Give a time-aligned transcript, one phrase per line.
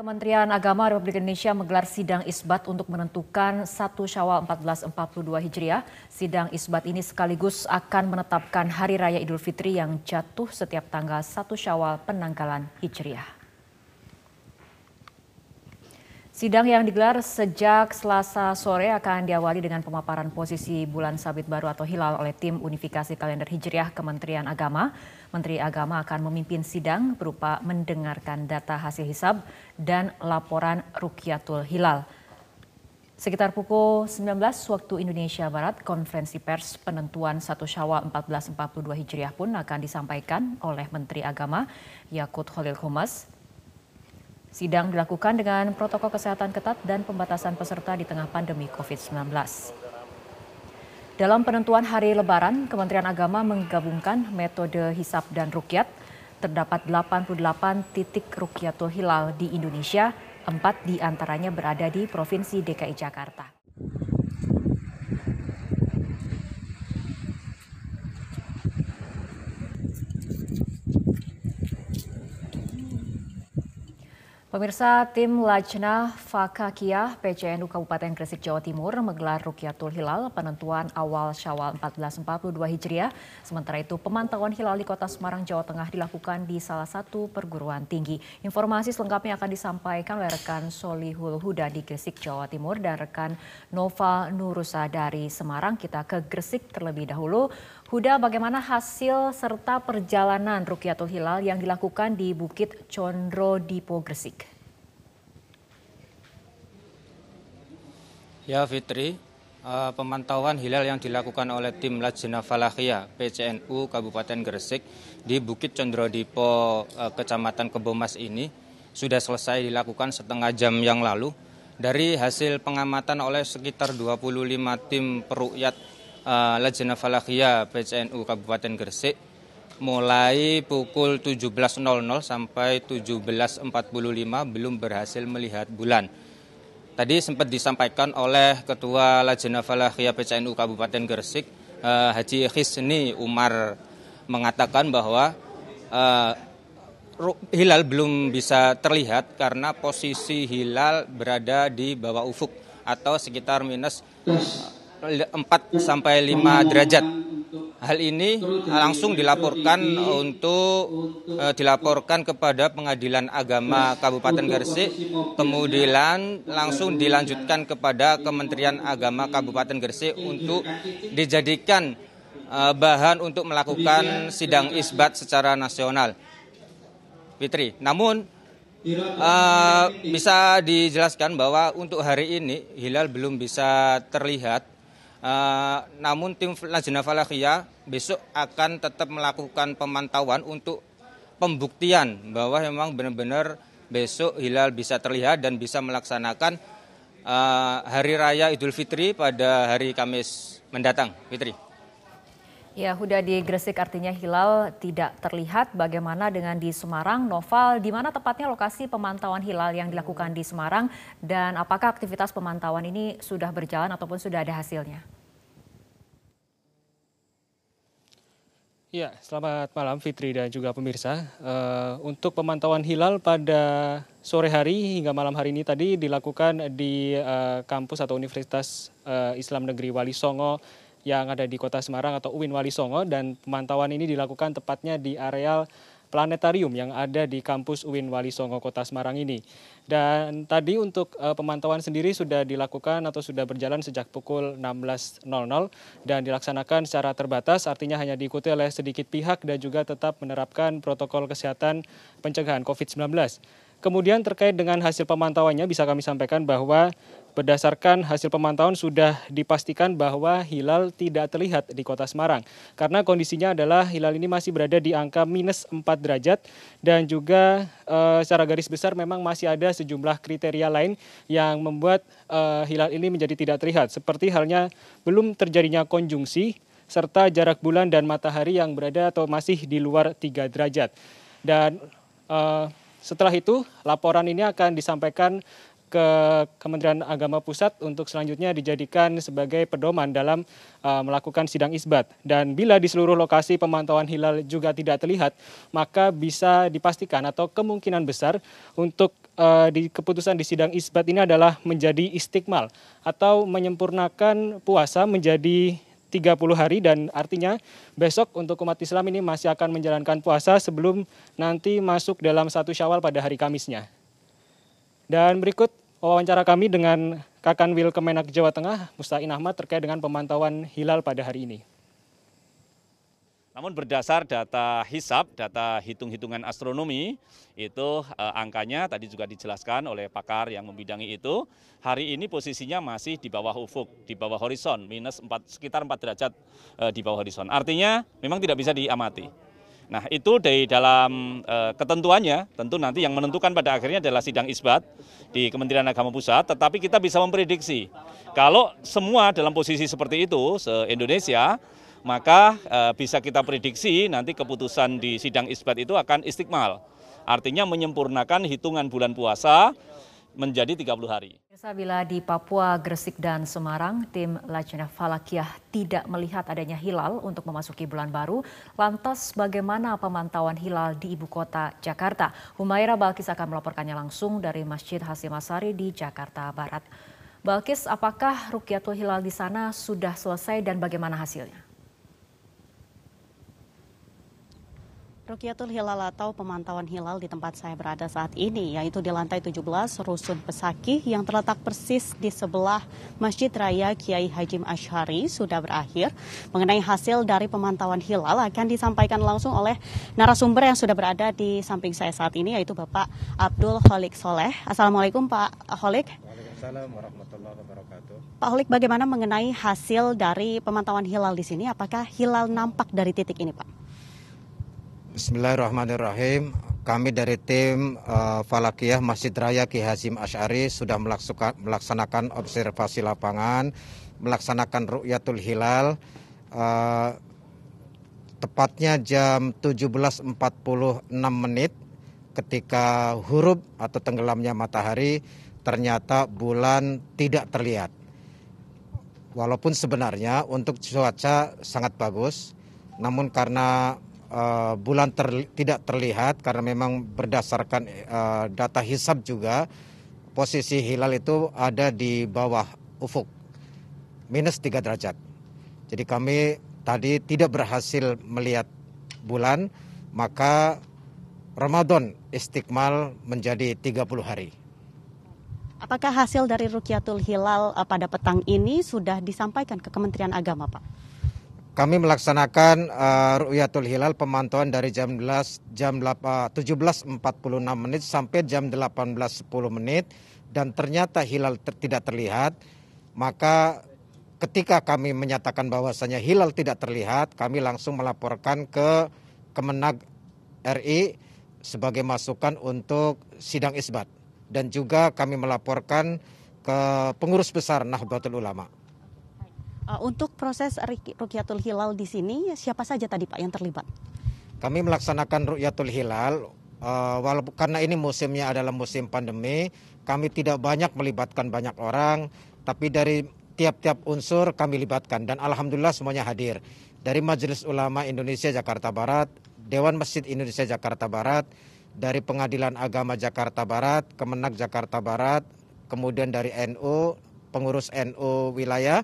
[0.00, 3.68] Kementerian Agama Republik Indonesia menggelar sidang isbat untuk menentukan 1
[4.08, 5.84] Syawal 1442 Hijriah.
[6.08, 11.36] Sidang isbat ini sekaligus akan menetapkan Hari Raya Idul Fitri yang jatuh setiap tanggal 1
[11.52, 13.28] Syawal penanggalan Hijriah.
[16.32, 21.84] Sidang yang digelar sejak Selasa sore akan diawali dengan pemaparan posisi bulan sabit baru atau
[21.84, 24.96] hilal oleh tim unifikasi kalender Hijriah Kementerian Agama.
[25.30, 29.46] Menteri Agama akan memimpin sidang berupa mendengarkan data hasil hisab
[29.78, 32.06] dan laporan Rukyatul Hilal.
[33.14, 39.78] Sekitar pukul 19 waktu Indonesia Barat, konferensi pers penentuan 1 Syawal 1442 Hijriah pun akan
[39.78, 41.68] disampaikan oleh Menteri Agama
[42.08, 43.28] Yakut Khalil Humas
[44.50, 49.30] Sidang dilakukan dengan protokol kesehatan ketat dan pembatasan peserta di tengah pandemi COVID-19.
[51.20, 55.84] Dalam penentuan hari lebaran, Kementerian Agama menggabungkan metode hisap dan rukyat.
[56.40, 60.16] Terdapat 88 titik rukyatul hilal di Indonesia,
[60.48, 63.52] empat di antaranya berada di Provinsi DKI Jakarta.
[74.50, 81.78] Pemirsa tim Lajnah Fakakiyah PCNU Kabupaten Gresik Jawa Timur menggelar Rukyatul Hilal penentuan awal Syawal
[81.78, 83.14] 1442 Hijriah.
[83.46, 88.18] Sementara itu pemantauan hilal di Kota Semarang Jawa Tengah dilakukan di salah satu perguruan tinggi.
[88.42, 93.38] Informasi selengkapnya akan disampaikan oleh rekan Solihul Huda di Gresik Jawa Timur dan rekan
[93.70, 95.78] Nova Nurusa dari Semarang.
[95.78, 97.54] Kita ke Gresik terlebih dahulu.
[97.90, 104.46] Huda, bagaimana hasil serta perjalanan Rukyatul Hilal yang dilakukan di Bukit Condro Dipo Gresik?
[108.46, 109.18] Ya Fitri,
[109.66, 114.86] uh, pemantauan hilal yang dilakukan oleh tim Lajna Falahia PCNU Kabupaten Gresik
[115.26, 118.54] di Bukit Condro Dipo uh, Kecamatan Kebomas ini
[118.94, 121.34] sudah selesai dilakukan setengah jam yang lalu.
[121.74, 124.30] Dari hasil pengamatan oleh sekitar 25
[124.86, 125.74] tim perukyat
[126.24, 129.16] uh, Lajna Falahia PCNU Kabupaten Gresik
[129.80, 131.80] mulai pukul 17.00
[132.20, 133.64] sampai 17.45
[134.52, 136.12] belum berhasil melihat bulan.
[136.92, 141.48] Tadi sempat disampaikan oleh Ketua Lajna Falahia PCNU Kabupaten Gresik,
[141.80, 143.80] uh, Haji Khisni Umar
[144.28, 145.32] mengatakan bahwa
[145.88, 146.32] uh,
[147.48, 152.52] hilal belum bisa terlihat karena posisi hilal berada di bawah ufuk
[152.84, 154.04] atau sekitar minus
[155.00, 157.04] 4 sampai 5 derajat.
[157.80, 158.36] Hal ini
[158.68, 160.84] langsung dilaporkan untuk
[161.32, 164.92] uh, dilaporkan kepada Pengadilan Agama Kabupaten Gresik,
[165.40, 170.60] kemudian langsung dilanjutkan kepada Kementerian Agama Kabupaten Gresik untuk
[171.16, 171.96] dijadikan
[172.52, 176.12] uh, bahan untuk melakukan sidang isbat secara nasional.
[177.40, 178.28] Fitri, namun
[178.84, 184.69] uh, bisa dijelaskan bahwa untuk hari ini hilal belum bisa terlihat
[185.20, 190.80] Uh, namun tim Lajnah Falakiyah besok akan tetap melakukan pemantauan untuk
[191.36, 193.60] pembuktian bahwa memang benar-benar
[193.92, 196.56] besok hilal bisa terlihat dan bisa melaksanakan
[197.24, 201.12] uh, hari raya Idul Fitri pada hari Kamis mendatang.
[201.28, 201.69] Fitri.
[202.78, 205.74] Ya, Huda di Gresik artinya hilal tidak terlihat.
[205.74, 207.26] Bagaimana dengan di Semarang?
[207.26, 210.86] Noval, di mana tepatnya lokasi pemantauan hilal yang dilakukan di Semarang
[211.18, 215.02] dan apakah aktivitas pemantauan ini sudah berjalan ataupun sudah ada hasilnya?
[218.94, 221.26] Ya, selamat malam Fitri dan juga pemirsa.
[221.42, 227.66] Uh, untuk pemantauan hilal pada sore hari hingga malam hari ini tadi dilakukan di uh,
[227.66, 230.62] kampus atau Universitas uh, Islam Negeri Wali Songo
[231.04, 235.16] yang ada di Kota Semarang atau UIN Wali Songo dan pemantauan ini dilakukan tepatnya di
[235.16, 235.64] areal
[236.10, 239.38] planetarium yang ada di kampus UIN Wali Songo Kota Semarang ini.
[239.86, 245.24] Dan tadi untuk uh, pemantauan sendiri sudah dilakukan atau sudah berjalan sejak pukul 16.00
[246.02, 251.30] dan dilaksanakan secara terbatas artinya hanya diikuti oleh sedikit pihak dan juga tetap menerapkan protokol
[251.30, 251.86] kesehatan
[252.20, 253.14] pencegahan COVID-19.
[253.80, 256.92] Kemudian terkait dengan hasil pemantauannya bisa kami sampaikan bahwa
[257.32, 262.42] berdasarkan hasil pemantauan sudah dipastikan bahwa hilal tidak terlihat di kota Semarang.
[262.74, 266.38] Karena kondisinya adalah hilal ini masih berada di angka minus 4 derajat
[266.82, 270.98] dan juga e, secara garis besar memang masih ada sejumlah kriteria lain
[271.30, 272.40] yang membuat e,
[272.70, 273.88] hilal ini menjadi tidak terlihat.
[273.94, 274.68] Seperti halnya
[275.06, 276.58] belum terjadinya konjungsi
[276.90, 280.90] serta jarak bulan dan matahari yang berada atau masih di luar 3 derajat.
[281.40, 281.78] Dan
[282.26, 282.40] e,
[283.00, 285.40] setelah itu, laporan ini akan disampaikan
[285.90, 286.06] ke
[286.62, 290.46] Kementerian Agama Pusat untuk selanjutnya dijadikan sebagai pedoman dalam
[290.86, 292.06] uh, melakukan sidang isbat.
[292.22, 295.34] Dan bila di seluruh lokasi pemantauan hilal juga tidak terlihat,
[295.74, 298.38] maka bisa dipastikan atau kemungkinan besar
[298.78, 302.70] untuk uh, di keputusan di sidang isbat ini adalah menjadi istiqmal
[303.02, 305.74] atau menyempurnakan puasa menjadi
[306.10, 307.54] 30 hari dan artinya
[307.94, 311.06] besok untuk umat Islam ini masih akan menjalankan puasa sebelum
[311.38, 313.99] nanti masuk dalam satu syawal pada hari Kamisnya.
[315.10, 321.02] Dan berikut wawancara kami dengan Kakanwil Kemenak Jawa Tengah, Mustain Ahmad terkait dengan pemantauan hilal
[321.02, 321.58] pada hari ini.
[323.50, 327.18] Namun berdasar data hisap, data hitung-hitungan astronomi,
[327.58, 331.42] itu eh, angkanya tadi juga dijelaskan oleh pakar yang membidangi itu,
[331.82, 336.32] hari ini posisinya masih di bawah ufuk, di bawah horizon, minus 4, sekitar 4 derajat
[336.86, 337.50] eh, di bawah horizon.
[337.50, 339.49] Artinya memang tidak bisa diamati.
[339.90, 344.86] Nah itu dari dalam eh, ketentuannya, tentu nanti yang menentukan pada akhirnya adalah sidang isbat
[345.34, 347.90] di Kementerian Agama Pusat, tetapi kita bisa memprediksi
[348.30, 351.58] kalau semua dalam posisi seperti itu se-Indonesia,
[352.06, 356.78] maka eh, bisa kita prediksi nanti keputusan di sidang isbat itu akan istiqmal.
[357.26, 359.74] Artinya menyempurnakan hitungan bulan puasa
[360.34, 361.32] menjadi 30 hari.
[361.76, 367.84] Bila di Papua, Gresik, dan Semarang, tim Lajnah Falakiyah tidak melihat adanya hilal untuk memasuki
[367.84, 368.40] bulan baru.
[368.80, 372.32] Lantas bagaimana pemantauan hilal di ibu kota Jakarta?
[372.56, 376.80] Humaira Balkis akan melaporkannya langsung dari Masjid Hasim Asari di Jakarta Barat.
[377.44, 381.59] Balkis, apakah Rukyatul Hilal di sana sudah selesai dan bagaimana hasilnya?
[385.30, 389.62] Rukyatul Hilal atau pemantauan hilal di tempat saya berada saat ini, yaitu di lantai 17
[390.02, 392.82] Rusun Pesaki yang terletak persis di sebelah
[393.22, 396.10] Masjid Raya Kiai Hajim Ashari sudah berakhir.
[396.50, 399.78] Mengenai hasil dari pemantauan hilal akan disampaikan langsung oleh
[400.18, 403.06] narasumber yang sudah berada di samping saya saat ini, yaitu Bapak
[403.38, 404.50] Abdul Holik Soleh.
[404.66, 406.10] Assalamualaikum Pak Holik.
[406.10, 408.16] Waalaikumsalam warahmatullahi wabarakatuh.
[408.34, 411.70] Pak Holik, bagaimana mengenai hasil dari pemantauan hilal di sini?
[411.70, 413.79] Apakah hilal nampak dari titik ini, Pak?
[415.20, 416.56] Bismillahirrahmanirrahim.
[416.80, 420.96] Kami dari tim uh, Falakiyah Masjid Raya Ki Hasim Ash'ari sudah
[421.60, 423.68] melaksanakan observasi lapangan,
[424.24, 426.00] melaksanakan Ru'yatul Hilal.
[426.48, 427.20] Uh,
[428.40, 430.24] tepatnya jam 17.46
[431.12, 431.76] menit
[432.32, 435.20] ketika huruf atau tenggelamnya matahari
[435.60, 437.92] ternyata bulan tidak terlihat.
[439.36, 442.56] Walaupun sebenarnya untuk cuaca sangat bagus,
[442.96, 444.00] namun karena
[444.30, 449.66] uh, bulan ter, tidak terlihat karena memang berdasarkan uh, data hisab juga
[450.32, 452.64] posisi hilal itu ada di bawah
[453.02, 453.26] ufuk
[454.30, 455.16] minus 3 derajat.
[455.90, 456.56] Jadi kami
[456.86, 458.64] tadi tidak berhasil melihat
[459.26, 459.68] bulan
[460.14, 460.78] maka
[461.58, 464.48] Ramadan istiqmal menjadi 30 hari.
[465.80, 470.99] Apakah hasil dari Rukyatul Hilal eh, pada petang ini sudah disampaikan ke Kementerian Agama, Pak?
[471.80, 477.16] Kami melaksanakan uh, Ru'yatul Hilal pemantauan dari jam 11, jam 17.46
[477.56, 480.04] menit sampai jam 18.10 menit
[480.52, 482.52] dan ternyata hilal ter, tidak terlihat.
[483.16, 483.80] Maka
[484.44, 489.08] ketika kami menyatakan bahwasanya hilal tidak terlihat, kami langsung melaporkan ke
[489.56, 490.04] Kemenag
[490.60, 491.16] RI
[491.64, 494.04] sebagai masukan untuk sidang isbat
[494.52, 496.20] dan juga kami melaporkan
[496.60, 496.80] ke
[497.16, 498.79] pengurus besar Nahdlatul Ulama.
[499.90, 500.78] Uh, untuk proses
[501.18, 503.82] Rukyatul Hilal di sini, siapa saja tadi Pak yang terlibat?
[504.62, 506.46] Kami melaksanakan Rukyatul Hilal,
[506.78, 509.74] uh, walaupun karena ini musimnya adalah musim pandemi,
[510.06, 512.30] kami tidak banyak melibatkan banyak orang,
[512.62, 513.26] tapi dari
[513.58, 516.62] tiap-tiap unsur kami libatkan dan alhamdulillah semuanya hadir.
[517.02, 519.26] Dari Majelis Ulama Indonesia Jakarta Barat,
[519.58, 521.50] Dewan Masjid Indonesia Jakarta Barat,
[521.98, 525.42] dari Pengadilan Agama Jakarta Barat, Kemenak Jakarta Barat,
[525.90, 527.18] kemudian dari NU,
[527.50, 529.02] pengurus NU wilayah,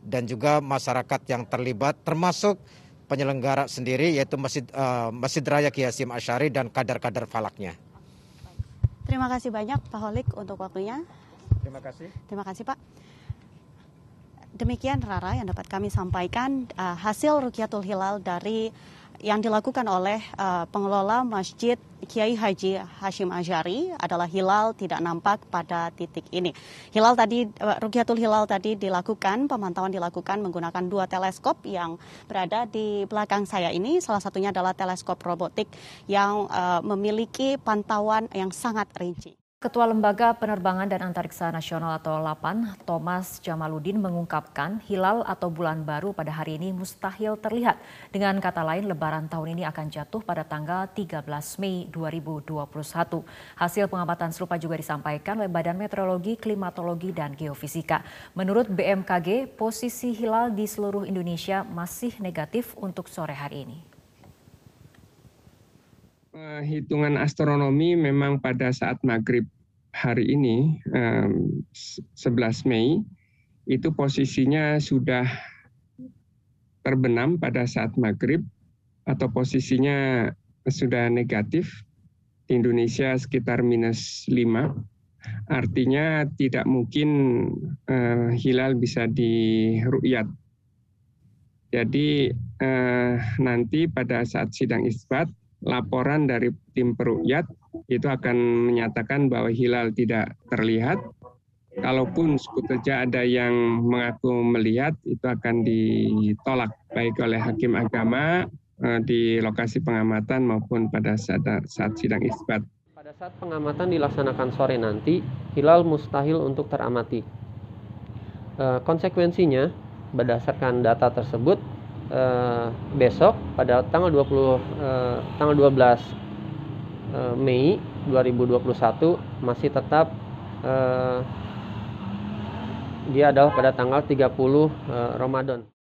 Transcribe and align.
dan 0.00 0.24
juga 0.24 0.58
masyarakat 0.64 1.20
yang 1.28 1.44
terlibat 1.44 2.00
termasuk 2.02 2.56
penyelenggara 3.10 3.66
sendiri 3.66 4.14
yaitu 4.14 4.38
Masjid, 4.38 4.64
uh, 4.70 5.10
Masjid 5.10 5.42
Raya 5.42 5.68
Kiasim 5.74 6.14
Asyari 6.14 6.48
dan 6.48 6.70
kadar-kadar 6.70 7.26
falaknya. 7.26 7.74
Terima 9.10 9.26
kasih 9.26 9.50
banyak 9.50 9.82
Pak 9.90 9.98
Holik 9.98 10.28
untuk 10.38 10.62
waktunya. 10.62 11.02
Terima 11.66 11.82
kasih. 11.82 12.08
Terima 12.30 12.46
kasih 12.46 12.62
Pak. 12.62 12.78
Demikian 14.54 15.02
Rara 15.02 15.34
yang 15.34 15.50
dapat 15.50 15.66
kami 15.66 15.90
sampaikan 15.90 16.70
uh, 16.78 16.94
hasil 16.94 17.42
Rukyatul 17.42 17.82
Hilal 17.82 18.22
dari 18.22 18.70
yang 19.20 19.40
dilakukan 19.44 19.84
oleh 19.84 20.20
uh, 20.36 20.64
pengelola 20.68 21.24
Masjid 21.24 21.76
Kiai 22.08 22.34
Haji 22.34 22.80
Hashim 23.00 23.28
Ajari 23.28 23.92
adalah 24.00 24.24
hilal 24.24 24.72
tidak 24.72 25.00
nampak 25.04 25.44
pada 25.52 25.92
titik 25.92 26.24
ini. 26.32 26.56
Hilal 26.92 27.14
tadi 27.16 27.48
uh, 27.60 27.76
Rukyatul 27.80 28.20
Hilal 28.20 28.48
tadi 28.48 28.76
dilakukan 28.76 29.48
pemantauan 29.48 29.92
dilakukan 29.92 30.40
menggunakan 30.44 30.84
dua 30.88 31.04
teleskop 31.08 31.64
yang 31.64 31.96
berada 32.28 32.64
di 32.68 33.04
belakang 33.08 33.44
saya 33.48 33.72
ini. 33.72 34.00
Salah 34.04 34.20
satunya 34.20 34.52
adalah 34.52 34.76
teleskop 34.76 35.20
robotik 35.20 35.68
yang 36.08 36.48
uh, 36.48 36.84
memiliki 36.84 37.56
pantauan 37.60 38.28
yang 38.36 38.52
sangat 38.52 38.88
rinci. 38.96 39.39
Ketua 39.60 39.84
Lembaga 39.84 40.32
Penerbangan 40.32 40.88
dan 40.88 41.12
Antariksa 41.12 41.52
Nasional 41.52 42.00
atau 42.00 42.16
LAPAN, 42.16 42.80
Thomas 42.88 43.44
Jamaludin 43.44 44.00
mengungkapkan 44.00 44.80
hilal 44.88 45.20
atau 45.28 45.52
bulan 45.52 45.84
baru 45.84 46.16
pada 46.16 46.32
hari 46.32 46.56
ini 46.56 46.72
mustahil 46.72 47.36
terlihat. 47.36 47.76
Dengan 48.08 48.40
kata 48.40 48.64
lain, 48.64 48.88
lebaran 48.88 49.28
tahun 49.28 49.60
ini 49.60 49.68
akan 49.68 49.92
jatuh 49.92 50.24
pada 50.24 50.48
tanggal 50.48 50.88
13 50.88 51.28
Mei 51.60 51.84
2021. 51.92 52.56
Hasil 53.60 53.84
pengamatan 53.92 54.32
serupa 54.32 54.56
juga 54.56 54.80
disampaikan 54.80 55.36
oleh 55.44 55.52
Badan 55.52 55.76
Meteorologi, 55.76 56.40
Klimatologi, 56.40 57.12
dan 57.12 57.36
Geofisika. 57.36 58.00
Menurut 58.32 58.64
BMKG, 58.64 59.44
posisi 59.60 60.16
hilal 60.16 60.56
di 60.56 60.64
seluruh 60.64 61.04
Indonesia 61.04 61.68
masih 61.68 62.16
negatif 62.24 62.72
untuk 62.80 63.12
sore 63.12 63.36
hari 63.36 63.68
ini. 63.68 63.99
Hitungan 66.40 67.20
astronomi 67.20 67.92
memang 67.96 68.40
pada 68.40 68.72
saat 68.72 68.96
maghrib 69.04 69.44
hari 69.92 70.32
ini, 70.32 70.80
11 70.88 72.64
Mei, 72.64 73.04
itu 73.68 73.92
posisinya 73.92 74.80
sudah 74.80 75.28
terbenam 76.80 77.36
pada 77.36 77.68
saat 77.68 77.92
maghrib 78.00 78.40
atau 79.04 79.28
posisinya 79.28 80.30
sudah 80.64 81.12
negatif 81.12 81.84
di 82.48 82.56
Indonesia 82.56 83.12
sekitar 83.14 83.60
minus 83.60 84.24
5. 84.26 84.40
Artinya 85.52 86.24
tidak 86.40 86.64
mungkin 86.64 87.08
uh, 87.84 88.32
hilal 88.32 88.74
bisa 88.80 89.04
diruyat. 89.04 90.24
Jadi 91.70 92.32
uh, 92.64 93.14
nanti 93.38 93.86
pada 93.86 94.24
saat 94.24 94.50
sidang 94.56 94.88
isbat, 94.88 95.28
laporan 95.64 96.24
dari 96.24 96.48
tim 96.72 96.96
perukyat 96.96 97.44
itu 97.86 98.06
akan 98.06 98.36
menyatakan 98.70 99.28
bahwa 99.28 99.52
hilal 99.52 99.92
tidak 99.92 100.34
terlihat. 100.50 100.98
Kalaupun 101.70 102.34
sebetulnya 102.34 103.06
ada 103.06 103.22
yang 103.22 103.54
mengaku 103.86 104.42
melihat, 104.42 104.98
itu 105.06 105.22
akan 105.22 105.62
ditolak 105.62 106.74
baik 106.90 107.14
oleh 107.22 107.38
hakim 107.38 107.78
agama 107.78 108.50
eh, 108.82 108.98
di 109.06 109.38
lokasi 109.38 109.78
pengamatan 109.78 110.50
maupun 110.50 110.90
pada 110.90 111.14
saat, 111.14 111.46
saat 111.70 111.94
sidang 111.94 112.26
isbat. 112.26 112.66
Pada 112.90 113.14
saat 113.14 113.32
pengamatan 113.38 113.94
dilaksanakan 113.94 114.50
sore 114.58 114.76
nanti, 114.82 115.22
hilal 115.54 115.86
mustahil 115.86 116.42
untuk 116.42 116.66
teramati. 116.66 117.22
Eh, 118.60 118.78
konsekuensinya, 118.82 119.70
berdasarkan 120.10 120.82
data 120.82 121.08
tersebut, 121.14 121.56
eh, 122.10 122.66
besok 122.98 123.38
pada 123.54 123.86
tanggal 123.88 124.10
20 124.10 124.58
eh, 124.82 125.18
tanggal 125.38 125.54
12 125.56 126.02
eh, 127.14 127.34
Mei 127.38 127.78
2021 128.10 129.16
masih 129.40 129.70
tetap 129.70 130.10
eh, 130.66 131.18
dia 133.10 133.34
adalah 133.34 133.50
pada 133.54 133.70
tanggal 133.74 134.02
30 134.04 134.14
eh, 134.14 135.10
Ramadan. 135.18 135.79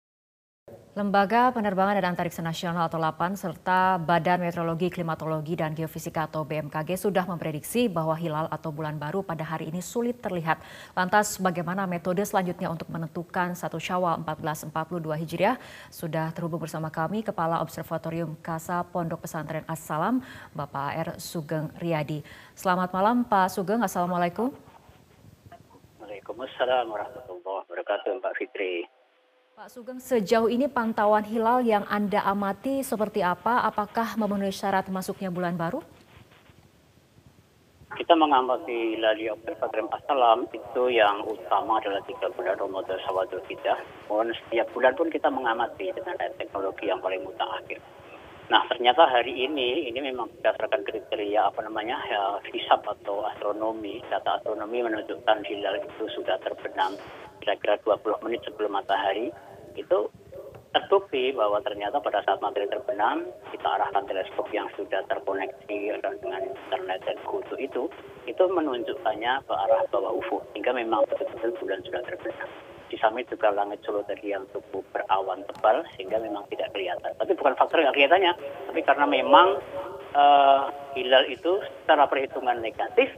Lembaga 0.94 1.50
Penerbangan 1.50 1.98
dan 1.98 2.14
Antariksa 2.14 2.38
Nasional 2.38 2.86
atau 2.86 3.02
LAPAN 3.02 3.34
serta 3.34 3.98
Badan 3.98 4.38
Meteorologi, 4.38 4.94
Klimatologi, 4.94 5.58
dan 5.58 5.74
Geofisika 5.74 6.30
atau 6.30 6.46
BMKG 6.46 6.94
sudah 6.94 7.26
memprediksi 7.26 7.90
bahwa 7.90 8.14
hilal 8.14 8.46
atau 8.46 8.70
bulan 8.70 8.94
baru 8.94 9.26
pada 9.26 9.42
hari 9.42 9.74
ini 9.74 9.82
sulit 9.82 10.22
terlihat. 10.22 10.62
Lantas 10.94 11.42
bagaimana 11.42 11.82
metode 11.90 12.22
selanjutnya 12.22 12.70
untuk 12.70 12.86
menentukan 12.94 13.58
satu 13.58 13.82
syawal 13.82 14.22
1442 14.22 15.18
Hijriah? 15.18 15.58
Sudah 15.90 16.30
terhubung 16.30 16.62
bersama 16.62 16.94
kami 16.94 17.26
Kepala 17.26 17.58
Observatorium 17.58 18.38
Kasa 18.38 18.86
Pondok 18.86 19.26
Pesantren 19.26 19.66
As-Salam, 19.66 20.22
Bapak 20.54 20.90
R. 20.94 21.08
Sugeng 21.18 21.74
Riyadi. 21.74 22.22
Selamat 22.54 22.94
malam 22.94 23.26
Pak 23.26 23.50
Sugeng, 23.50 23.82
Assalamualaikum. 23.82 24.54
Waalaikumsalam 25.98 26.86
warahmatullahi 26.86 27.66
wabarakatuh 27.66 28.22
Mbak 28.22 28.34
Fitri. 28.38 28.93
Pak 29.54 29.70
Sugeng, 29.70 30.02
sejauh 30.02 30.50
ini 30.50 30.66
pantauan 30.66 31.22
hilal 31.22 31.62
yang 31.62 31.86
Anda 31.86 32.26
amati 32.26 32.82
seperti 32.82 33.22
apa? 33.22 33.62
Apakah 33.62 34.18
memenuhi 34.18 34.50
syarat 34.50 34.90
masuknya 34.90 35.30
bulan 35.30 35.54
baru? 35.54 35.78
Kita 37.94 38.18
mengamati 38.18 38.98
hilal 38.98 39.14
di 39.14 39.30
Observatorium 39.30 39.86
Assalam 39.94 40.50
itu 40.50 40.90
yang 40.90 41.22
utama 41.22 41.78
adalah 41.78 42.02
tiga 42.02 42.34
bulan 42.34 42.58
Ramadan 42.58 42.98
Sawadul. 43.06 43.46
Kemudian 43.46 44.34
setiap 44.34 44.66
bulan 44.74 44.90
pun 44.98 45.06
kita 45.06 45.30
mengamati 45.30 45.86
dengan 45.94 46.18
teknologi 46.34 46.90
yang 46.90 46.98
paling 46.98 47.22
mutakhir. 47.22 47.78
Nah 48.52 48.60
ternyata 48.68 49.08
hari 49.08 49.32
ini 49.32 49.88
ini 49.88 50.04
memang 50.04 50.28
berdasarkan 50.36 50.84
kriteria 50.84 51.48
apa 51.48 51.64
namanya 51.64 51.96
ya, 52.04 52.22
hisab 52.52 52.84
atau 52.84 53.24
astronomi. 53.32 54.04
Data 54.12 54.36
astronomi 54.36 54.84
menunjukkan 54.84 55.48
hilal 55.48 55.80
itu 55.80 56.04
sudah 56.12 56.36
terbenam 56.44 56.92
kira-kira 57.40 57.80
20 57.84 58.24
menit 58.24 58.44
sebelum 58.44 58.76
matahari 58.76 59.32
itu 59.76 60.08
terbukti 60.74 61.30
bahwa 61.32 61.62
ternyata 61.62 62.02
pada 62.02 62.20
saat 62.26 62.42
matahari 62.44 62.68
terbenam 62.68 63.24
kita 63.48 63.68
arahkan 63.68 64.04
teleskop 64.10 64.48
yang 64.50 64.68
sudah 64.74 65.00
terkoneksi 65.06 65.78
dengan 66.02 66.42
internet 66.44 67.00
dan 67.06 67.16
kutu 67.24 67.54
itu 67.56 67.88
itu 68.26 68.44
menunjukkannya 68.44 69.32
ke 69.44 69.54
arah 69.54 69.86
bawah 69.88 70.18
ufuk 70.18 70.42
hingga 70.56 70.72
memang 70.74 71.06
betul-betul 71.06 71.52
bulan 71.62 71.80
sudah 71.86 72.02
terbenam 72.02 72.48
di 72.94 72.96
samping 73.02 73.26
juga 73.26 73.50
langit 73.50 73.82
Solo 73.82 74.06
tadi 74.06 74.30
yang 74.30 74.46
cukup 74.54 74.86
berawan 74.94 75.42
tebal 75.50 75.82
sehingga 75.98 76.22
memang 76.22 76.46
tidak 76.46 76.70
kelihatan 76.70 77.10
tapi 77.18 77.34
bukan 77.34 77.58
faktor 77.58 77.82
yang 77.82 77.90
kelihatannya 77.90 78.32
tapi 78.70 78.80
karena 78.86 79.06
memang 79.10 79.58
uh, 80.14 80.70
hilal 80.94 81.26
itu 81.26 81.58
secara 81.82 82.06
perhitungan 82.06 82.62
negatif 82.62 83.10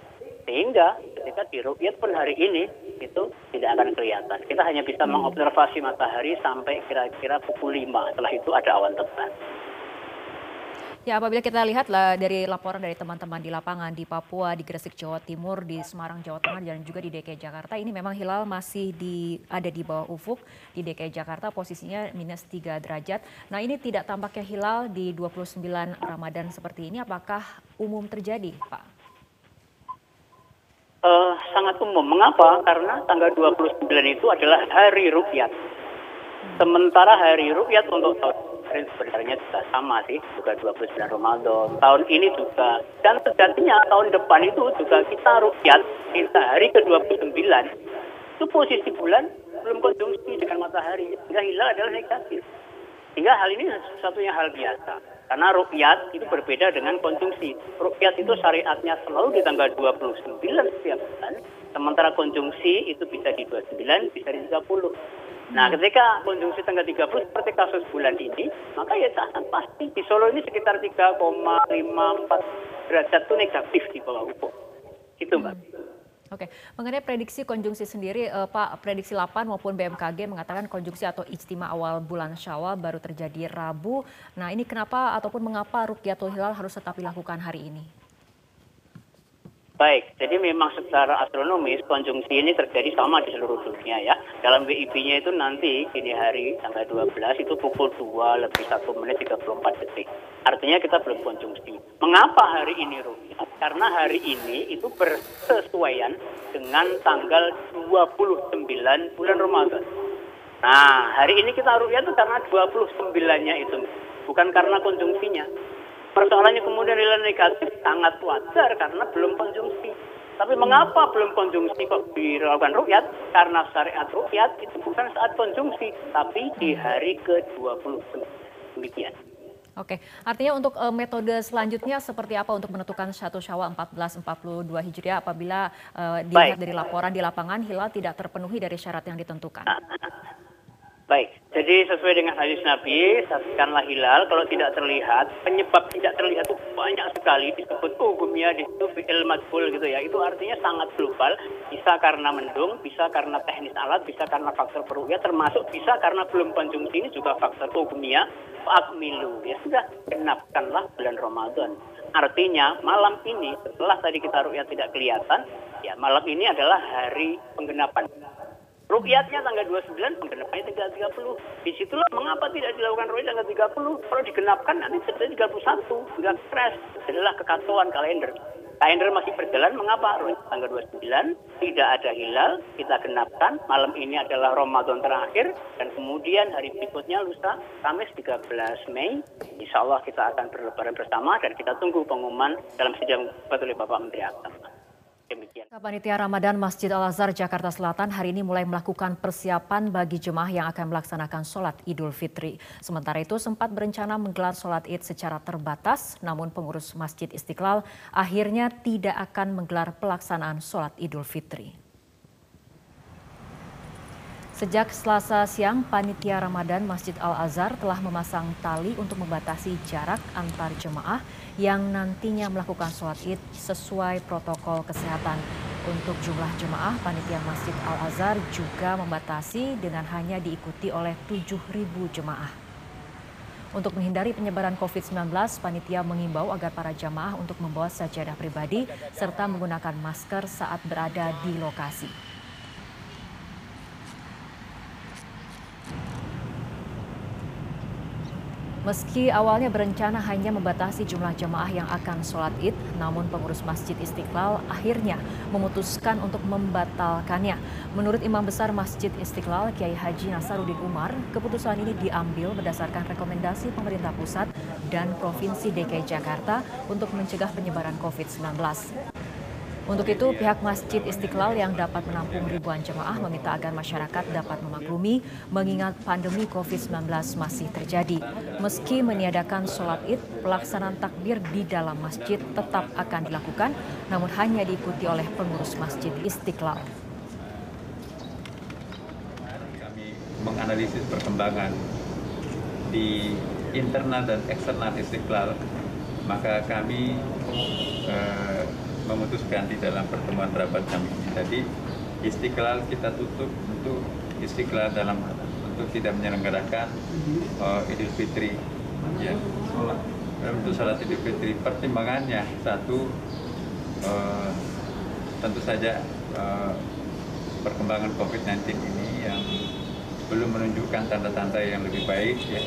sehingga 0.49 0.97
ketika 1.21 1.43
dirukyat 1.51 1.99
pun 1.99 2.15
hari 2.15 2.39
ini 2.39 2.71
itu 3.03 3.23
tidak 3.51 3.71
akan 3.77 3.99
kelihatan. 3.99 4.39
Kita 4.47 4.63
hanya 4.63 4.87
bisa 4.87 5.03
mengobservasi 5.03 5.83
matahari 5.83 6.39
sampai 6.39 6.81
kira-kira 6.87 7.43
pukul 7.43 7.75
5. 7.75 8.15
Setelah 8.15 8.33
itu 8.33 8.51
ada 8.55 8.71
awan 8.79 8.95
tebal. 8.95 9.31
Ya, 11.07 11.23
apabila 11.23 11.39
kita 11.39 11.63
lihat 11.63 11.87
lah 11.87 12.19
dari 12.19 12.51
laporan 12.51 12.83
dari 12.83 12.99
teman-teman 12.99 13.39
di 13.39 13.47
lapangan 13.47 13.95
di 13.95 14.03
Papua, 14.03 14.59
di 14.59 14.67
Gresik 14.67 14.99
Jawa 14.99 15.23
Timur, 15.23 15.63
di 15.63 15.79
Semarang 15.79 16.19
Jawa 16.19 16.43
Tengah 16.43 16.59
dan 16.59 16.83
juga 16.83 16.99
di 16.99 17.15
DKI 17.15 17.39
Jakarta, 17.39 17.79
ini 17.79 17.95
memang 17.95 18.11
hilal 18.11 18.43
masih 18.43 18.91
di 18.91 19.39
ada 19.47 19.71
di 19.71 19.87
bawah 19.87 20.11
ufuk 20.11 20.43
di 20.75 20.83
DKI 20.83 21.15
Jakarta 21.15 21.55
posisinya 21.55 22.11
minus 22.11 22.43
3 22.51 22.83
derajat. 22.83 23.23
Nah, 23.55 23.63
ini 23.63 23.79
tidak 23.79 24.11
tampaknya 24.11 24.43
hilal 24.43 24.91
di 24.91 25.15
29 25.15 25.63
Ramadan 25.95 26.51
seperti 26.51 26.91
ini 26.91 26.99
apakah 26.99 27.63
umum 27.79 28.03
terjadi, 28.11 28.51
Pak? 28.67 28.97
uh, 31.07 31.33
sangat 31.55 31.79
umum. 31.79 32.03
Mengapa? 32.03 32.67
Karena 32.67 32.99
tanggal 33.07 33.31
29 33.31 33.87
itu 34.11 34.27
adalah 34.27 34.67
hari 34.75 35.15
rukyat. 35.15 35.55
Sementara 36.59 37.15
hari 37.15 37.55
rukyat 37.55 37.87
untuk 37.91 38.19
tahun 38.19 38.56
kemarin 38.67 38.91
sebenarnya 38.99 39.37
juga 39.39 39.61
sama 39.71 40.03
sih, 40.11 40.19
juga 40.35 40.59
29 40.59 41.15
Ramadan. 41.15 41.79
Tahun 41.79 42.03
ini 42.11 42.29
juga. 42.35 42.83
Dan 43.07 43.23
sejatinya 43.23 43.79
tahun 43.87 44.11
depan 44.11 44.43
itu 44.43 44.63
juga 44.75 45.07
kita 45.07 45.33
rukyat, 45.39 45.81
kita 46.11 46.41
hari 46.43 46.67
ke-29. 46.75 47.39
Itu 48.37 48.45
posisi 48.51 48.91
bulan 48.91 49.31
belum 49.63 49.79
konjungsi 49.79 50.43
dengan 50.43 50.67
matahari. 50.67 51.15
Sehingga 51.25 51.43
hilal 51.47 51.69
adalah 51.79 51.93
negatif. 51.95 52.43
Sehingga 53.15 53.33
hal 53.39 53.49
ini 53.55 53.71
satunya 54.03 54.35
hal 54.35 54.51
biasa. 54.51 54.99
Karena 55.31 55.55
rukyat 55.55 55.99
itu 56.15 56.27
berbeda 56.27 56.75
dengan 56.75 56.99
konsumsi. 57.03 57.55
Rukyat 57.79 58.19
itu 58.19 58.35
syariatnya 58.43 58.99
selalu 59.07 59.39
di 59.39 59.41
tanggal 59.47 59.71
29 59.79 60.43
setiap 60.83 60.99
bulan. 60.99 61.35
Sementara 61.71 62.11
konsumsi 62.19 62.89
itu 62.91 63.05
bisa 63.11 63.31
di 63.35 63.47
29, 63.47 64.11
bisa 64.11 64.29
di 64.33 64.41
30. 64.49 64.91
Nah, 65.55 65.71
ketika 65.71 66.27
konsumsi 66.27 66.59
tanggal 66.67 66.83
30 66.83 67.31
seperti 67.31 67.51
kasus 67.55 67.87
bulan 67.95 68.19
ini, 68.19 68.51
maka 68.75 68.99
ya 68.99 69.07
sangat 69.15 69.47
pasti 69.47 69.87
di 69.95 70.03
Solo 70.11 70.35
ini 70.35 70.43
sekitar 70.43 70.83
3,54 70.83 72.91
derajat 72.91 73.23
itu 73.23 73.35
negatif 73.39 73.83
di 73.95 74.03
bawah 74.03 74.27
ufuk. 74.27 74.51
Itu, 75.23 75.39
Mbak. 75.39 75.55
Oke, 76.35 76.51
mengenai 76.75 77.07
prediksi 77.07 77.47
konjungsi 77.47 77.87
sendiri, 77.87 78.27
eh, 78.27 78.49
Pak, 78.51 78.83
prediksi 78.83 79.15
8 79.15 79.47
maupun 79.47 79.79
BMKG 79.79 80.27
mengatakan 80.27 80.67
konjungsi 80.67 81.07
atau 81.07 81.23
ijtima 81.23 81.71
awal 81.71 82.03
bulan 82.03 82.35
Syawal 82.35 82.75
baru 82.75 82.99
terjadi 82.99 83.47
Rabu. 83.47 84.03
Nah, 84.35 84.51
ini 84.51 84.67
kenapa 84.67 85.15
ataupun 85.15 85.39
mengapa 85.39 85.87
Rukyatul 85.87 86.35
Hilal 86.35 86.59
harus 86.59 86.75
tetap 86.75 86.99
dilakukan 86.99 87.39
hari 87.39 87.71
ini? 87.71 88.06
Baik, 89.77 90.17
jadi 90.17 90.41
memang 90.41 90.73
secara 90.73 91.21
astronomis 91.21 91.85
konjungsi 91.85 92.33
ini 92.33 92.57
terjadi 92.57 92.97
sama 92.97 93.21
di 93.21 93.37
seluruh 93.37 93.61
dunia 93.61 94.01
ya. 94.01 94.17
Dalam 94.41 94.65
WIB-nya 94.65 95.21
itu 95.21 95.29
nanti 95.37 95.85
dini 95.93 96.17
hari 96.17 96.57
tanggal 96.65 97.05
12 97.13 97.13
itu 97.45 97.53
pukul 97.61 97.93
2 97.93 98.41
lebih 98.41 98.65
1 98.73 98.89
menit 98.97 99.21
34 99.21 99.37
detik. 99.85 100.09
Artinya 100.49 100.81
kita 100.81 100.97
belum 101.05 101.21
konjungsi. 101.21 101.77
Mengapa 102.01 102.57
hari 102.57 102.73
ini 102.81 103.05
rugi? 103.05 103.37
Karena 103.61 103.93
hari 104.01 104.17
ini 104.25 104.73
itu 104.73 104.89
bersesuaian 104.97 106.17
dengan 106.57 106.89
tanggal 107.05 107.53
29 107.77 108.57
bulan 109.13 109.37
Ramadan. 109.37 109.85
Nah, 110.65 111.13
hari 111.21 111.37
ini 111.37 111.53
kita 111.53 111.77
rugi 111.85 112.01
itu 112.01 112.17
karena 112.17 112.41
29-nya 112.49 113.55
itu, 113.61 113.85
bukan 114.25 114.49
karena 114.57 114.81
konjungsinya. 114.81 115.45
Persoalannya 116.17 116.65
kemudian 116.65 116.97
nilai 116.97 117.21
negatif 117.29 117.69
sangat 117.85 118.17
wajar 118.25 118.73
karena 118.81 119.05
belum 119.13 119.37
konsumsi. 119.37 119.93
Tapi 120.41 120.57
mengapa 120.57 121.13
belum 121.13 121.37
konsumsi 121.37 121.85
kok 121.85 122.17
dilakukan 122.17 122.73
rukyat? 122.73 123.05
Karena 123.37 123.69
syariat 123.77 124.09
rukyat 124.09 124.57
itu 124.65 124.81
bukan 124.81 125.13
saat 125.13 125.37
konsumsi, 125.37 125.93
tapi 126.17 126.49
di 126.57 126.73
hari 126.73 127.21
ke-20. 127.21 128.25
Demikian. 128.81 129.13
Oke, 129.77 130.01
artinya 130.25 130.57
untuk 130.57 130.73
uh, 130.81 130.89
metode 130.89 131.37
selanjutnya 131.45 132.01
seperti 132.01 132.33
apa 132.33 132.49
untuk 132.57 132.73
menentukan 132.73 133.13
satu 133.13 133.37
Syawal 133.45 133.77
1442 133.77 134.73
Hijriah 134.73 135.21
apabila 135.21 135.69
uh, 135.93 136.25
dilihat 136.25 136.57
dari 136.57 136.73
laporan 136.73 137.13
di 137.13 137.21
lapangan 137.21 137.61
hilal 137.61 137.93
tidak 137.93 138.17
terpenuhi 138.17 138.57
dari 138.57 138.81
syarat 138.81 139.05
yang 139.05 139.21
ditentukan? 139.21 139.69
Baik, 141.07 141.31
jadi 141.55 141.87
sesuai 141.87 142.19
dengan 142.19 142.35
hadis 142.35 142.59
Nabi, 142.67 143.23
saksikanlah 143.31 143.87
hilal. 143.87 144.27
Kalau 144.27 144.43
tidak 144.51 144.75
terlihat, 144.75 145.31
penyebab 145.47 145.87
tidak 145.95 146.19
terlihat 146.19 146.51
itu 146.51 146.59
banyak 146.75 147.07
sekali 147.15 147.55
disebut 147.55 147.95
hukumnya 147.95 148.51
di 148.59 148.67
situ 148.67 148.91
fi'il 148.91 149.23
madhul 149.23 149.71
gitu 149.71 149.87
ya. 149.87 150.03
Itu 150.03 150.19
artinya 150.19 150.59
sangat 150.59 150.91
global. 150.99 151.39
Bisa 151.71 151.95
karena 152.03 152.35
mendung, 152.35 152.83
bisa 152.83 153.07
karena 153.15 153.39
teknis 153.47 153.71
alat, 153.79 154.03
bisa 154.03 154.27
karena 154.27 154.51
faktor 154.59 154.83
perugia, 154.83 155.23
termasuk 155.23 155.63
bisa 155.71 155.95
karena 156.03 156.27
belum 156.27 156.51
konjungsi 156.59 156.99
ini 156.99 157.15
juga 157.15 157.39
faktor 157.39 157.71
hukumnya. 157.71 158.27
Akmilu 158.67 159.47
ya 159.47 159.55
sudah 159.63 159.87
genapkanlah 160.11 160.91
bulan 160.99 161.15
Ramadan. 161.23 161.79
Artinya 162.19 162.83
malam 162.83 163.23
ini 163.23 163.55
setelah 163.63 163.95
tadi 164.03 164.19
kita 164.19 164.43
rukyat 164.43 164.67
tidak 164.75 164.91
kelihatan, 164.91 165.47
ya 165.87 165.95
malam 166.03 166.27
ini 166.27 166.51
adalah 166.51 166.83
hari 166.83 167.39
penggenapan. 167.55 168.11
Rukyatnya 168.87 169.43
tanggal 169.43 169.67
29, 169.67 169.99
penggenapannya 170.23 170.63
tanggal 170.71 170.91
30. 171.11 171.67
Di 171.67 171.75
situlah 171.75 172.07
mengapa 172.15 172.47
tidak 172.55 172.71
dilakukan 172.79 173.11
rukyat 173.11 173.27
tanggal 173.35 173.47
30. 173.75 173.99
Kalau 174.07 174.23
digenapkan 174.23 174.77
nanti 174.79 174.99
terjadi 175.11 175.35
31. 175.51 176.07
Nggak 176.23 176.39
stres. 176.47 176.75
Adalah 177.11 177.35
kekacauan 177.35 177.91
kalender. 177.91 178.31
Kalender 178.77 179.09
masih 179.09 179.33
berjalan, 179.35 179.73
mengapa? 179.73 180.21
Tanggal 180.53 180.69
29, 180.69 181.03
tidak 181.65 181.89
ada 181.97 182.11
hilal, 182.13 182.61
kita 182.77 182.95
genapkan. 183.03 183.57
Malam 183.73 183.97
ini 183.97 184.21
adalah 184.21 184.53
Ramadan 184.53 185.01
terakhir. 185.01 185.57
Dan 185.81 185.91
kemudian 185.97 186.53
hari 186.53 186.71
berikutnya 186.77 187.25
lusa, 187.25 187.57
Kamis 187.81 188.13
13 188.15 188.47
Mei. 188.93 189.25
Insya 189.59 189.83
Allah 189.83 190.05
kita 190.05 190.31
akan 190.37 190.53
berlebaran 190.53 190.95
bersama 190.95 191.41
dan 191.41 191.57
kita 191.57 191.73
tunggu 191.83 192.05
pengumuman 192.05 192.55
dalam 192.77 192.93
sidang 193.01 193.33
oleh 193.49 193.75
Bapak 193.75 193.99
Menteri 193.99 194.23
Agama. 194.29 194.76
Panitia 195.67 196.15
Ramadan 196.15 196.55
Masjid 196.63 196.87
Al-Azhar 196.87 197.35
Jakarta 197.35 197.75
Selatan 197.75 198.07
hari 198.15 198.31
ini 198.31 198.47
mulai 198.47 198.63
melakukan 198.63 199.19
persiapan 199.19 199.91
bagi 199.91 200.23
jemaah 200.23 200.47
yang 200.47 200.67
akan 200.71 200.95
melaksanakan 200.95 201.43
sholat 201.43 201.75
Idul 201.91 202.15
Fitri. 202.15 202.55
Sementara 202.79 203.19
itu 203.19 203.35
sempat 203.43 203.75
berencana 203.75 204.15
menggelar 204.15 204.55
sholat 204.55 204.87
id 204.87 205.03
secara 205.03 205.43
terbatas, 205.43 206.23
namun 206.23 206.55
pengurus 206.55 206.95
Masjid 206.95 207.27
Istiqlal 207.27 207.83
akhirnya 208.15 208.71
tidak 208.71 209.19
akan 209.27 209.59
menggelar 209.59 209.91
pelaksanaan 209.99 210.63
sholat 210.63 210.95
Idul 211.03 211.27
Fitri. 211.27 211.86
Sejak 214.57 214.89
Selasa 214.89 215.45
siang, 215.45 215.85
Panitia 215.85 216.41
Ramadan 216.41 216.89
Masjid 216.89 217.13
Al-Azhar 217.21 217.77
telah 217.77 218.01
memasang 218.01 218.57
tali 218.65 218.97
untuk 218.97 219.21
membatasi 219.21 219.77
jarak 219.85 220.17
antar 220.33 220.73
jemaah 220.81 221.21
yang 221.61 221.93
nantinya 221.93 222.49
melakukan 222.49 222.89
sholat 222.89 223.21
id 223.29 223.41
sesuai 223.53 224.25
protokol 224.25 224.81
kesehatan. 224.89 225.37
Untuk 225.85 226.17
jumlah 226.25 226.49
jemaah, 226.57 226.97
Panitia 227.05 227.37
Masjid 227.45 227.77
Al-Azhar 227.85 228.41
juga 228.49 228.97
membatasi 228.97 229.77
dengan 229.77 230.09
hanya 230.09 230.41
diikuti 230.41 230.89
oleh 230.89 231.13
7.000 231.29 232.17
jemaah. 232.17 232.49
Untuk 233.77 233.93
menghindari 233.93 234.33
penyebaran 234.33 234.81
COVID-19, 234.81 235.37
panitia 235.61 236.01
mengimbau 236.01 236.49
agar 236.49 236.73
para 236.73 236.97
jamaah 236.97 237.37
untuk 237.37 237.61
membawa 237.61 237.93
sajadah 237.93 238.33
pribadi 238.41 238.89
serta 239.13 239.45
menggunakan 239.53 239.93
masker 240.01 240.49
saat 240.49 240.81
berada 240.89 241.37
di 241.45 241.61
lokasi. 241.61 242.36
Meski 248.87 249.35
awalnya 249.35 249.67
berencana 249.67 250.23
hanya 250.31 250.55
membatasi 250.55 251.03
jumlah 251.11 251.35
jemaah 251.35 251.67
yang 251.75 251.91
akan 251.91 252.23
sholat 252.23 252.55
id, 252.63 252.71
namun 253.03 253.27
pengurus 253.27 253.67
Masjid 253.67 253.99
Istiqlal 253.99 254.63
akhirnya 254.71 255.19
memutuskan 255.51 256.23
untuk 256.23 256.39
membatalkannya. 256.47 257.59
Menurut 257.99 258.23
Imam 258.23 258.47
Besar 258.47 258.71
Masjid 258.71 259.11
Istiqlal, 259.19 259.75
Kiai 259.75 259.91
Haji 259.91 260.31
Nasaruddin 260.31 260.79
Umar, 260.87 261.11
keputusan 261.35 261.83
ini 261.83 261.99
diambil 261.99 262.55
berdasarkan 262.55 263.11
rekomendasi 263.11 263.75
pemerintah 263.75 264.15
pusat 264.15 264.47
dan 264.87 265.11
Provinsi 265.19 265.75
DKI 265.75 266.07
Jakarta 266.07 266.63
untuk 266.87 267.11
mencegah 267.11 267.51
penyebaran 267.51 267.99
COVID-19. 267.99 268.55
Untuk 269.87 270.11
itu, 270.11 270.35
pihak 270.35 270.67
Masjid 270.67 270.99
Istiqlal 270.99 271.55
yang 271.55 271.71
dapat 271.79 272.03
menampung 272.11 272.43
ribuan 272.51 272.83
jemaah 272.83 273.23
meminta 273.23 273.55
agar 273.55 273.71
masyarakat 273.71 274.35
dapat 274.35 274.59
memaklumi 274.67 275.23
mengingat 275.55 275.95
pandemi 276.03 276.43
COVID-19 276.51 277.07
masih 277.39 277.71
terjadi. 277.71 278.19
Meski 278.59 279.07
meniadakan 279.07 279.71
sholat 279.71 280.03
id, 280.11 280.19
pelaksanaan 280.43 280.99
takbir 280.99 281.39
di 281.55 281.63
dalam 281.63 282.03
masjid 282.03 282.35
tetap 282.35 282.91
akan 282.99 283.31
dilakukan, 283.31 283.71
namun 284.11 284.27
hanya 284.35 284.67
diikuti 284.67 285.07
oleh 285.07 285.23
pengurus 285.39 285.79
Masjid 285.79 286.11
Istiqlal. 286.27 286.83
Kami 289.79 290.07
menganalisis 290.43 291.07
perkembangan 291.07 291.71
di 292.91 293.39
internal 293.71 294.27
dan 294.27 294.43
eksternal 294.51 294.99
Istiqlal, 294.99 295.55
maka 296.27 296.67
kami 296.67 297.15
eh, 298.11 298.66
memutuskan 299.07 299.71
di 299.71 299.79
dalam 299.79 300.05
pertemuan 300.11 300.51
rapat 300.51 300.83
kami 300.91 301.09
ini 301.09 301.29
tadi 301.33 301.61
istiqlal 302.27 302.83
kita 302.91 303.15
tutup 303.15 303.49
untuk 303.49 304.03
istiqlal 304.43 304.91
dalam 304.93 305.23
untuk 305.77 305.89
tidak 305.95 306.17
menyelenggarakan 306.19 306.89
uh, 307.61 307.85
Idul 307.87 308.13
Fitri. 308.17 308.57
Ya 309.23 309.37
untuk 310.51 310.73
salat 310.75 310.99
Idul 311.01 311.21
Fitri 311.23 311.55
pertimbangannya 311.63 312.43
satu 312.67 313.07
uh, 314.05 314.51
tentu 315.41 315.61
saja 315.63 316.03
uh, 316.35 316.75
perkembangan 317.63 318.11
COVID-19 318.19 318.75
ini 318.75 319.09
yang 319.27 319.41
belum 320.27 320.51
menunjukkan 320.51 321.07
tanda-tanda 321.07 321.63
yang 321.63 321.87
lebih 321.87 322.03
baik 322.07 322.39
ya 322.51 322.63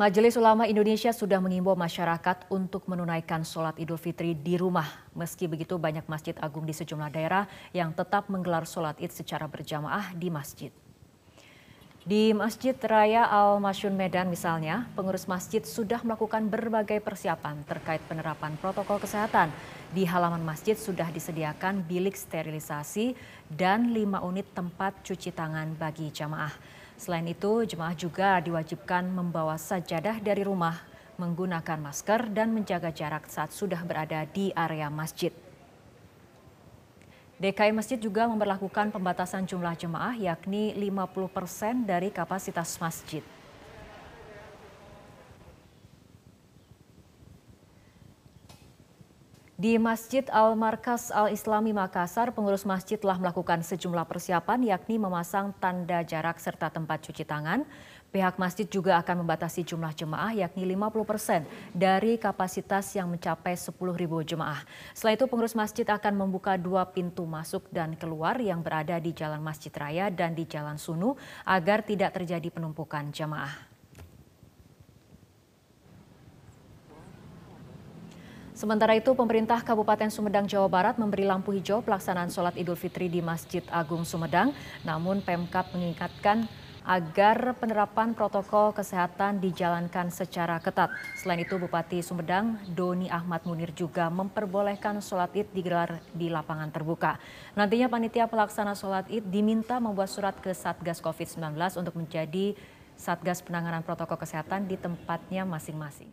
Majelis 0.00 0.32
Ulama 0.40 0.64
Indonesia 0.64 1.12
sudah 1.12 1.44
mengimbau 1.44 1.76
masyarakat 1.76 2.48
untuk 2.48 2.88
menunaikan 2.88 3.44
sholat 3.44 3.76
Idul 3.76 4.00
Fitri 4.00 4.32
di 4.32 4.56
rumah. 4.56 4.88
Meski 5.12 5.44
begitu 5.44 5.76
banyak 5.76 6.08
masjid 6.08 6.32
agung 6.40 6.64
di 6.64 6.72
sejumlah 6.72 7.12
daerah 7.12 7.44
yang 7.76 7.92
tetap 7.92 8.32
menggelar 8.32 8.64
sholat 8.64 8.96
id 8.96 9.12
secara 9.12 9.44
berjamaah 9.44 10.16
di 10.16 10.32
masjid. 10.32 10.72
Di 12.00 12.32
Masjid 12.32 12.72
Raya 12.72 13.28
Al-Masyun 13.28 13.92
Medan 13.92 14.32
misalnya, 14.32 14.88
pengurus 14.96 15.28
masjid 15.28 15.60
sudah 15.60 16.00
melakukan 16.00 16.48
berbagai 16.48 17.04
persiapan 17.04 17.60
terkait 17.68 18.00
penerapan 18.08 18.56
protokol 18.56 18.96
kesehatan. 19.04 19.52
Di 19.92 20.08
halaman 20.08 20.40
masjid 20.40 20.80
sudah 20.80 21.12
disediakan 21.12 21.84
bilik 21.84 22.16
sterilisasi 22.16 23.12
dan 23.52 23.92
lima 23.92 24.24
unit 24.24 24.48
tempat 24.56 24.96
cuci 25.04 25.28
tangan 25.28 25.76
bagi 25.76 26.08
jamaah. 26.08 26.79
Selain 27.00 27.24
itu, 27.24 27.64
jemaah 27.64 27.96
juga 27.96 28.36
diwajibkan 28.44 29.08
membawa 29.08 29.56
sajadah 29.56 30.20
dari 30.20 30.44
rumah, 30.44 30.84
menggunakan 31.16 31.80
masker, 31.80 32.28
dan 32.28 32.52
menjaga 32.52 32.92
jarak 32.92 33.24
saat 33.24 33.56
sudah 33.56 33.80
berada 33.88 34.28
di 34.28 34.52
area 34.52 34.92
masjid. 34.92 35.32
DKI 37.40 37.72
Masjid 37.72 37.96
juga 37.96 38.28
memperlakukan 38.28 38.92
pembatasan 38.92 39.48
jumlah 39.48 39.72
jemaah 39.80 40.12
yakni 40.12 40.76
50 40.76 41.24
persen 41.32 41.88
dari 41.88 42.12
kapasitas 42.12 42.76
masjid. 42.76 43.24
Di 49.60 49.76
Masjid 49.76 50.24
Al-Markas 50.32 51.12
Al-Islami 51.12 51.76
Makassar, 51.76 52.32
pengurus 52.32 52.64
masjid 52.64 52.96
telah 52.96 53.20
melakukan 53.20 53.60
sejumlah 53.60 54.08
persiapan 54.08 54.64
yakni 54.64 54.96
memasang 54.96 55.52
tanda 55.60 56.00
jarak 56.00 56.40
serta 56.40 56.72
tempat 56.72 57.04
cuci 57.04 57.28
tangan. 57.28 57.68
Pihak 58.08 58.40
masjid 58.40 58.64
juga 58.64 58.96
akan 58.96 59.20
membatasi 59.20 59.60
jumlah 59.68 59.92
jemaah 59.92 60.32
yakni 60.32 60.64
50 60.64 61.04
persen 61.04 61.44
dari 61.76 62.16
kapasitas 62.16 62.88
yang 62.96 63.12
mencapai 63.12 63.52
10.000 63.52 63.76
jemaah. 64.32 64.64
Selain 64.96 65.20
itu 65.20 65.28
pengurus 65.28 65.52
masjid 65.52 65.84
akan 65.84 66.16
membuka 66.16 66.56
dua 66.56 66.88
pintu 66.88 67.28
masuk 67.28 67.68
dan 67.68 67.92
keluar 68.00 68.40
yang 68.40 68.64
berada 68.64 68.96
di 68.96 69.12
Jalan 69.12 69.44
Masjid 69.44 69.76
Raya 69.76 70.08
dan 70.08 70.32
di 70.32 70.48
Jalan 70.48 70.80
Sunu 70.80 71.20
agar 71.44 71.84
tidak 71.84 72.16
terjadi 72.16 72.48
penumpukan 72.48 73.12
jemaah. 73.12 73.69
Sementara 78.60 78.92
itu, 78.92 79.16
pemerintah 79.16 79.64
Kabupaten 79.64 80.12
Sumedang, 80.12 80.44
Jawa 80.44 80.68
Barat 80.68 81.00
memberi 81.00 81.24
lampu 81.24 81.48
hijau 81.56 81.80
pelaksanaan 81.80 82.28
sholat 82.28 82.52
Idul 82.60 82.76
Fitri 82.76 83.08
di 83.08 83.24
Masjid 83.24 83.64
Agung 83.72 84.04
Sumedang. 84.04 84.52
Namun 84.84 85.24
Pemkap 85.24 85.72
mengingatkan 85.72 86.44
agar 86.84 87.56
penerapan 87.56 88.12
protokol 88.12 88.76
kesehatan 88.76 89.40
dijalankan 89.40 90.12
secara 90.12 90.60
ketat. 90.60 90.92
Selain 91.16 91.40
itu, 91.40 91.56
Bupati 91.56 92.04
Sumedang, 92.04 92.60
Doni 92.68 93.08
Ahmad 93.08 93.48
Munir 93.48 93.72
juga 93.72 94.12
memperbolehkan 94.12 95.00
sholat 95.00 95.32
id 95.32 95.48
digelar 95.56 95.96
di 96.12 96.28
lapangan 96.28 96.68
terbuka. 96.68 97.16
Nantinya 97.56 97.88
panitia 97.88 98.28
pelaksana 98.28 98.76
sholat 98.76 99.08
id 99.08 99.24
diminta 99.32 99.80
membuat 99.80 100.12
surat 100.12 100.36
ke 100.36 100.52
Satgas 100.52 101.00
COVID-19 101.00 101.56
untuk 101.80 101.96
menjadi 101.96 102.52
Satgas 103.00 103.40
penanganan 103.40 103.80
protokol 103.80 104.20
kesehatan 104.20 104.68
di 104.68 104.76
tempatnya 104.76 105.48
masing-masing. 105.48 106.12